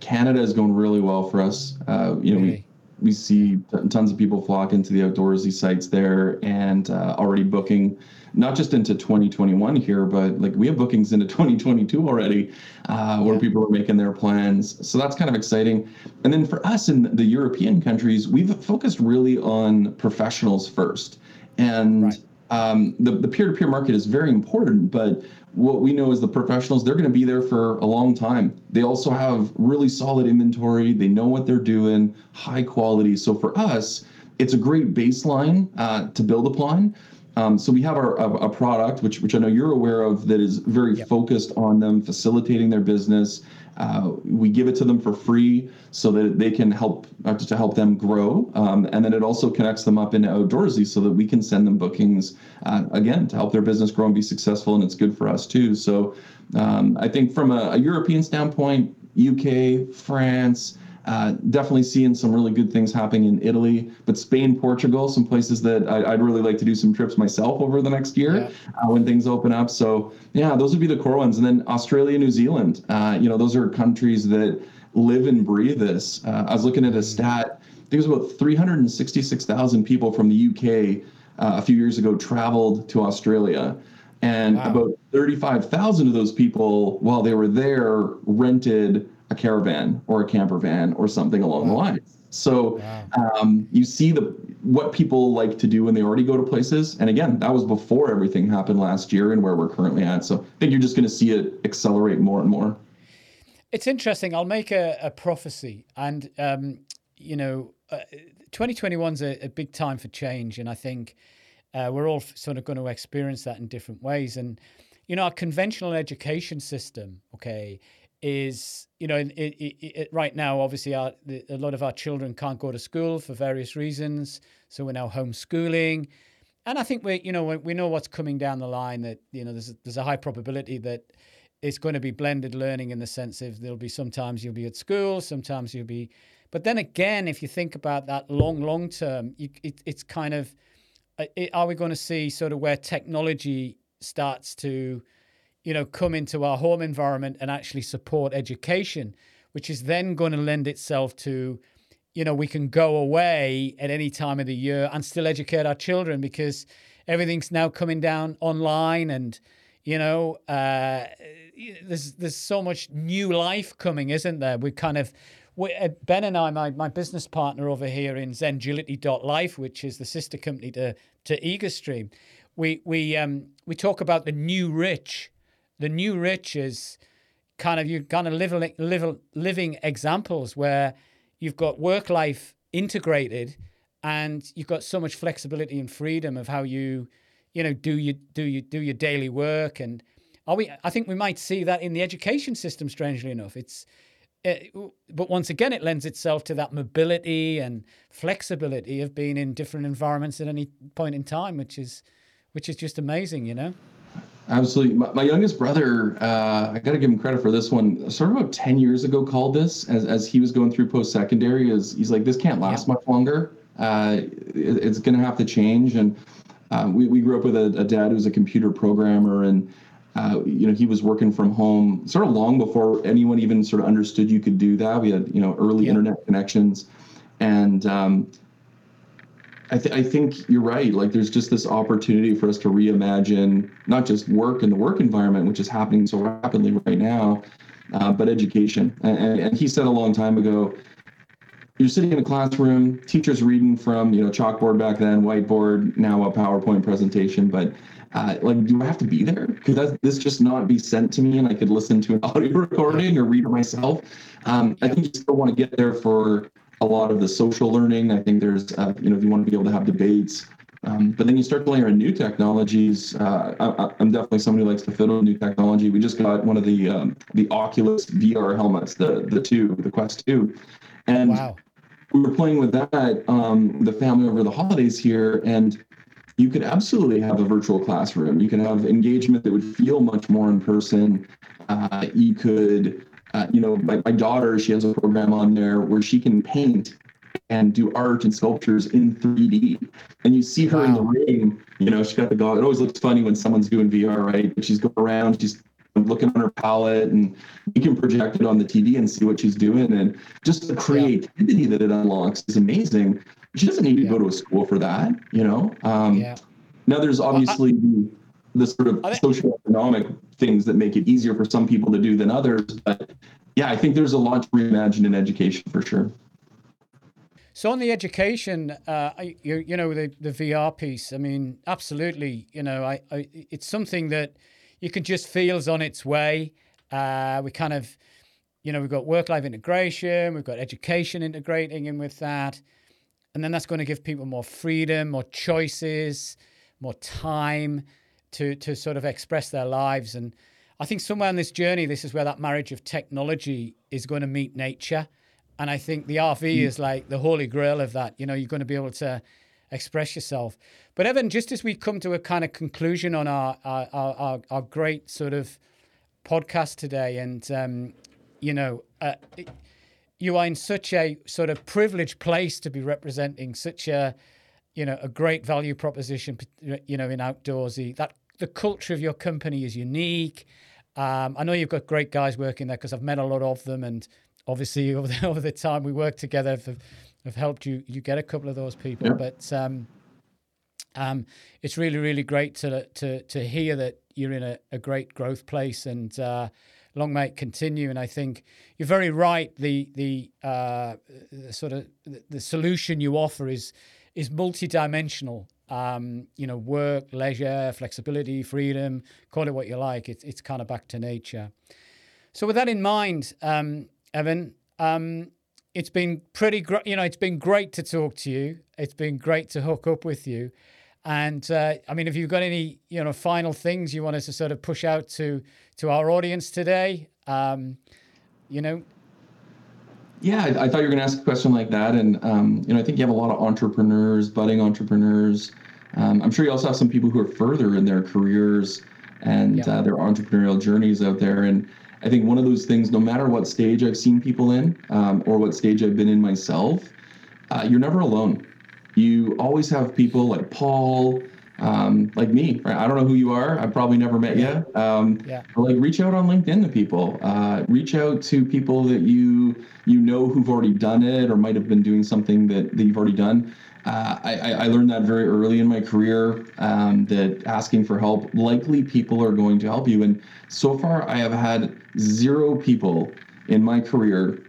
[0.00, 1.78] Canada is going really well for us.
[1.86, 2.64] Uh, you know, we
[3.02, 3.58] we see
[3.90, 7.98] tons of people flock into the outdoorsy sites there and uh, already booking
[8.34, 12.52] not just into 2021 here, but like we have bookings into 2022 already,
[12.88, 14.86] uh, where people are making their plans.
[14.86, 15.88] So that's kind of exciting.
[16.24, 21.18] And then for us in the European countries, we've focused really on professionals first.
[21.58, 22.18] And right.
[22.52, 25.22] Um, the, the peer-to-peer market is very important, but
[25.54, 28.54] what we know is the professionals, they're going to be there for a long time.
[28.68, 30.92] They also have really solid inventory.
[30.92, 33.16] They know what they're doing, high quality.
[33.16, 34.04] So for us,
[34.38, 36.94] it's a great baseline uh, to build upon.
[37.36, 40.28] Um, so we have our a, a, product which which I know you're aware of
[40.28, 41.08] that is very yep.
[41.08, 43.40] focused on them facilitating their business.
[43.76, 47.56] Uh, we give it to them for free so that they can help uh, to
[47.56, 51.10] help them grow, um, and then it also connects them up into outdoorsy so that
[51.10, 52.34] we can send them bookings
[52.66, 55.46] uh, again to help their business grow and be successful, and it's good for us
[55.46, 55.74] too.
[55.74, 56.14] So
[56.54, 60.78] um, I think from a, a European standpoint, UK, France.
[61.04, 65.60] Uh, definitely seeing some really good things happening in Italy, but Spain, Portugal, some places
[65.60, 68.50] that I, would really like to do some trips myself over the next year yeah.
[68.80, 69.68] uh, when things open up.
[69.68, 71.38] So yeah, those would be the core ones.
[71.38, 74.62] And then Australia, New Zealand, uh, you know, those are countries that
[74.94, 76.24] live and breathe this.
[76.24, 77.60] Uh, I was looking at a stat.
[77.60, 81.04] I think it was about 366,000 people from the UK
[81.38, 83.76] uh, a few years ago traveled to Australia.
[84.22, 84.70] And wow.
[84.70, 90.58] about 35,000 of those people, while they were there, rented a caravan or a camper
[90.58, 91.68] van or something along wow.
[91.68, 92.18] the lines.
[92.30, 93.32] So wow.
[93.34, 94.22] um, you see the
[94.62, 96.96] what people like to do when they already go to places.
[97.00, 100.24] And again, that was before everything happened last year and where we're currently at.
[100.24, 102.76] So I think you're just going to see it accelerate more and more.
[103.72, 104.34] It's interesting.
[104.34, 106.80] I'll make a, a prophecy, and um,
[107.16, 108.00] you know, uh,
[108.52, 111.16] 2021 is a, a, big time for change, and I think
[111.72, 114.36] uh, we're all sort of going to experience that in different ways.
[114.36, 114.60] And
[115.06, 117.80] you know, our conventional education system, okay,
[118.22, 121.92] is you know it, it, it, right now obviously our, the, a lot of our
[121.92, 126.08] children can't go to school for various reasons so we're now homeschooling.
[126.64, 129.44] And i think we you know we know what's coming down the line that you
[129.44, 131.04] know there's a, there's a high probability that
[131.62, 134.66] it's going to be blended learning in the sense of there'll be sometimes you'll be
[134.66, 136.08] at school sometimes you'll be
[136.52, 140.32] but then again if you think about that long long term you, it, it's kind
[140.32, 140.54] of
[141.18, 145.02] uh, are we going to see sort of where technology starts to
[145.64, 149.14] you know, come into our home environment and actually support education,
[149.52, 151.60] which is then going to lend itself to,
[152.14, 155.66] you know, we can go away at any time of the year and still educate
[155.66, 156.66] our children because
[157.06, 159.38] everything's now coming down online and,
[159.84, 161.04] you know, uh,
[161.82, 164.58] there's there's so much new life coming, isn't there?
[164.58, 165.12] We kind of
[165.56, 169.98] we, uh, Ben and I, my, my business partner over here in Zengility.life, which is
[169.98, 170.94] the sister company to
[171.24, 172.10] to EagerStream,
[172.56, 175.31] we we um we talk about the new rich
[175.82, 176.96] the new rich is
[177.58, 180.94] kind of you kind of living, living, living examples where
[181.40, 183.56] you've got work life integrated
[184.04, 187.08] and you've got so much flexibility and freedom of how you
[187.52, 189.80] you know do you do you do your daily work.
[189.80, 190.02] And
[190.46, 193.56] are we i think we might see that in the education system strangely enough.
[193.56, 193.84] It's
[194.44, 199.36] eh, it, but once again it lends itself to that mobility and flexibility of being
[199.36, 202.04] in different environments at any point in time which is
[202.52, 203.74] which is just amazing you know
[204.48, 204.94] Absolutely.
[204.94, 208.10] My, my, youngest brother, uh, I got to give him credit for this one.
[208.10, 211.12] Sort of about 10 years ago, called this as, as he was going through post
[211.12, 211.70] secondary.
[211.70, 212.94] Is he's like, this can't last yeah.
[212.94, 213.52] much longer.
[213.78, 215.94] Uh, it, it's going to have to change.
[215.94, 216.16] And
[216.70, 219.72] uh, we, we grew up with a, a dad who's a computer programmer and
[220.14, 223.80] uh, you know, he was working from home sort of long before anyone even sort
[223.80, 225.00] of understood you could do that.
[225.00, 225.90] We had, you know, early yeah.
[225.90, 226.86] internet connections.
[227.40, 228.30] And um,
[229.72, 230.92] I, th- I think you're right.
[230.92, 235.00] Like, there's just this opportunity for us to reimagine not just work and the work
[235.00, 237.42] environment, which is happening so rapidly right now,
[237.94, 238.94] uh, but education.
[239.02, 240.76] And, and he said a long time ago,
[241.78, 246.22] you're sitting in a classroom, teachers reading from you know chalkboard back then, whiteboard, now
[246.24, 247.72] a PowerPoint presentation, but
[248.12, 249.46] uh, like, do I have to be there?
[249.64, 252.52] Could this just not be sent to me and I could listen to an audio
[252.58, 254.04] recording or read it myself?
[254.44, 256.50] Um, I think you still want to get there for
[256.82, 258.10] a lot of the social learning.
[258.10, 260.46] I think there's, uh, you know, if you want to be able to have debates.
[260.84, 263.14] Um, but then you start to layer in new technologies.
[263.14, 265.90] Uh, I, am definitely somebody who likes to fiddle with new technology.
[265.90, 269.92] We just got one of the um, the Oculus VR helmets, the the two, the
[269.92, 270.56] Quest two,
[271.06, 271.54] and wow.
[272.12, 273.22] we were playing with that.
[273.28, 275.84] Um, the family over the holidays here, and
[276.36, 278.40] you could absolutely have a virtual classroom.
[278.40, 281.28] You can have engagement that would feel much more in person.
[281.68, 285.80] Uh, you could, uh, you know, my, my daughter, she has a program on there
[285.80, 286.96] where she can paint
[287.50, 289.88] and do art and sculptures in 3D.
[290.24, 290.84] And you see her wow.
[290.84, 292.58] in the ring, you know, she's got the goggle.
[292.58, 294.54] It always looks funny when someone's doing VR, right?
[294.54, 295.62] But she's going around, she's
[295.94, 297.36] looking on her palette and
[297.74, 299.92] you can project it on the TV and see what she's doing.
[299.92, 301.68] And just the creativity yeah.
[301.70, 303.22] that it unlocks is amazing.
[303.56, 304.10] She doesn't need to yeah.
[304.10, 305.74] go to a school for that, you know?
[305.82, 306.36] Um, yeah.
[306.86, 308.21] Now, there's obviously well, I,
[308.54, 312.16] the sort of social economic things that make it easier for some people to do
[312.16, 312.64] than others.
[312.84, 313.10] But
[313.56, 316.10] yeah, I think there's a lot to reimagine in education for sure.
[317.54, 319.10] So on the education, uh,
[319.42, 323.66] you, you know, the, the VR piece, I mean, absolutely, you know, I, I it's
[323.66, 324.36] something that
[324.80, 326.52] you can just feel is on its way.
[326.90, 327.96] Uh, we kind of,
[328.62, 332.60] you know, we've got work-life integration, we've got education integrating in with that.
[333.34, 336.36] And then that's going to give people more freedom, more choices,
[336.80, 337.84] more time
[338.32, 340.14] to, to sort of express their lives.
[340.14, 340.34] And
[340.80, 344.22] I think somewhere on this journey, this is where that marriage of technology is going
[344.22, 345.08] to meet nature.
[345.58, 346.62] And I think the RV mm.
[346.62, 348.14] is like the holy grail of that.
[348.18, 349.22] You know, you're going to be able to
[349.70, 350.56] express yourself.
[350.94, 354.40] But Evan, just as we come to a kind of conclusion on our our, our,
[354.50, 355.58] our great sort of
[356.24, 357.94] podcast today, and um,
[358.40, 359.14] you know, uh,
[360.18, 364.14] you are in such a sort of privileged place to be representing such a
[364.74, 366.38] you know a great value proposition
[366.86, 370.46] you know in outdoorsy that the culture of your company is unique
[370.96, 373.62] um, i know you've got great guys working there because i've met a lot of
[373.64, 374.08] them and
[374.46, 376.76] obviously over the, over the time we worked together have,
[377.24, 379.14] have helped you you get a couple of those people yeah.
[379.14, 379.86] but um,
[380.94, 381.24] um,
[381.62, 385.46] it's really really great to to to hear that you're in a, a great growth
[385.46, 386.48] place and uh,
[386.94, 387.90] long may it continue.
[387.90, 388.44] And I think
[388.78, 389.54] you're very right.
[389.56, 390.94] The the, uh,
[391.30, 391.86] the sort of
[392.30, 393.72] the solution you offer is
[394.14, 395.46] is multidimensional.
[395.72, 400.10] Um, you know, work, leisure, flexibility, freedom, call it what you like.
[400.10, 401.50] It's it's kind of back to nature.
[402.34, 405.30] So with that in mind, um, Evan, um,
[405.74, 406.86] it's been pretty great.
[406.86, 408.58] You know, it's been great to talk to you.
[408.76, 410.50] It's been great to hook up with you.
[411.04, 414.26] And uh, I mean, have you've got any you know final things you want us
[414.26, 415.42] to sort of push out to
[415.76, 417.08] to our audience today?
[417.26, 417.78] Um,
[418.50, 418.82] you know.
[420.20, 422.62] Yeah, I, I thought you were going to ask a question like that, and um,
[422.66, 425.50] you know, I think you have a lot of entrepreneurs, budding entrepreneurs.
[425.96, 428.82] Um, I'm sure you also have some people who are further in their careers
[429.22, 429.68] and yeah.
[429.68, 431.44] uh, their entrepreneurial journeys out there.
[431.44, 431.68] And
[432.02, 435.22] I think one of those things, no matter what stage I've seen people in um,
[435.26, 436.92] or what stage I've been in myself,
[437.50, 438.46] uh, you're never alone
[438.94, 441.26] you always have people like Paul,
[441.58, 442.60] um, like me.
[442.64, 442.76] Right?
[442.76, 443.58] I don't know who you are.
[443.58, 444.80] I've probably never met you.
[444.80, 445.42] Um, yeah.
[445.56, 447.20] like reach out on LinkedIn to people.
[447.22, 451.54] Uh, reach out to people that you you know who've already done it or might
[451.54, 453.54] have been doing something that, that you've already done.
[453.84, 458.32] Uh, I, I, learned that very early in my career um, that asking for help,
[458.32, 460.04] likely people are going to help you.
[460.04, 463.12] And so far, I have had zero people
[463.48, 464.40] in my career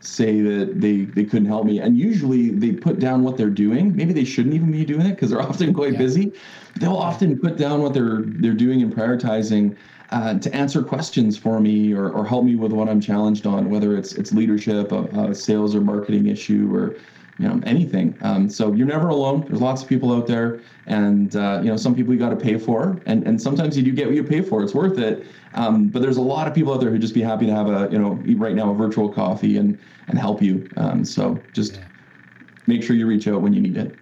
[0.00, 3.94] say that they they couldn't help me and usually they put down what they're doing
[3.96, 5.98] maybe they shouldn't even be doing it because they're often quite yeah.
[5.98, 6.32] busy
[6.76, 9.76] they'll often put down what they're they're doing and prioritizing
[10.10, 13.68] uh, to answer questions for me or, or help me with what I'm challenged on,
[13.70, 16.96] whether it's it's leadership, a, a sales or marketing issue, or
[17.38, 18.16] you know anything.
[18.20, 19.44] Um, so you're never alone.
[19.46, 22.36] There's lots of people out there, and uh, you know some people you got to
[22.36, 24.62] pay for, and and sometimes you do get what you pay for.
[24.62, 25.26] It's worth it.
[25.54, 27.68] Um, but there's a lot of people out there who just be happy to have
[27.68, 29.78] a you know right now a virtual coffee and
[30.08, 30.68] and help you.
[30.76, 31.84] Um, so just yeah.
[32.66, 33.94] make sure you reach out when you need it.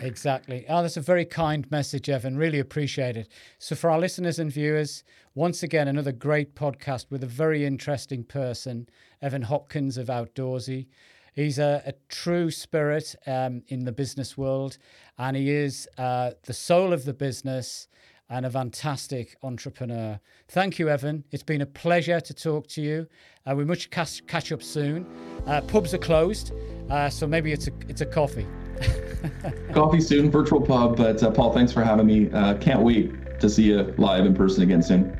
[0.00, 0.66] Exactly.
[0.68, 2.36] Oh, that's a very kind message, Evan.
[2.36, 3.28] Really appreciate it.
[3.58, 5.02] So, for our listeners and viewers,
[5.34, 8.88] once again, another great podcast with a very interesting person,
[9.22, 10.88] Evan Hopkins of Outdoorsy.
[11.38, 14.76] He's a, a true spirit um, in the business world,
[15.18, 17.86] and he is uh, the soul of the business
[18.28, 20.18] and a fantastic entrepreneur.
[20.48, 21.22] Thank you, Evan.
[21.30, 23.06] It's been a pleasure to talk to you.
[23.48, 25.06] Uh, we must catch, catch up soon.
[25.46, 26.50] Uh, pubs are closed,
[26.90, 28.46] uh, so maybe it's a it's a coffee.
[29.72, 30.96] coffee soon, virtual pub.
[30.96, 32.32] But uh, Paul, thanks for having me.
[32.32, 35.16] Uh, can't wait to see you live in person again soon.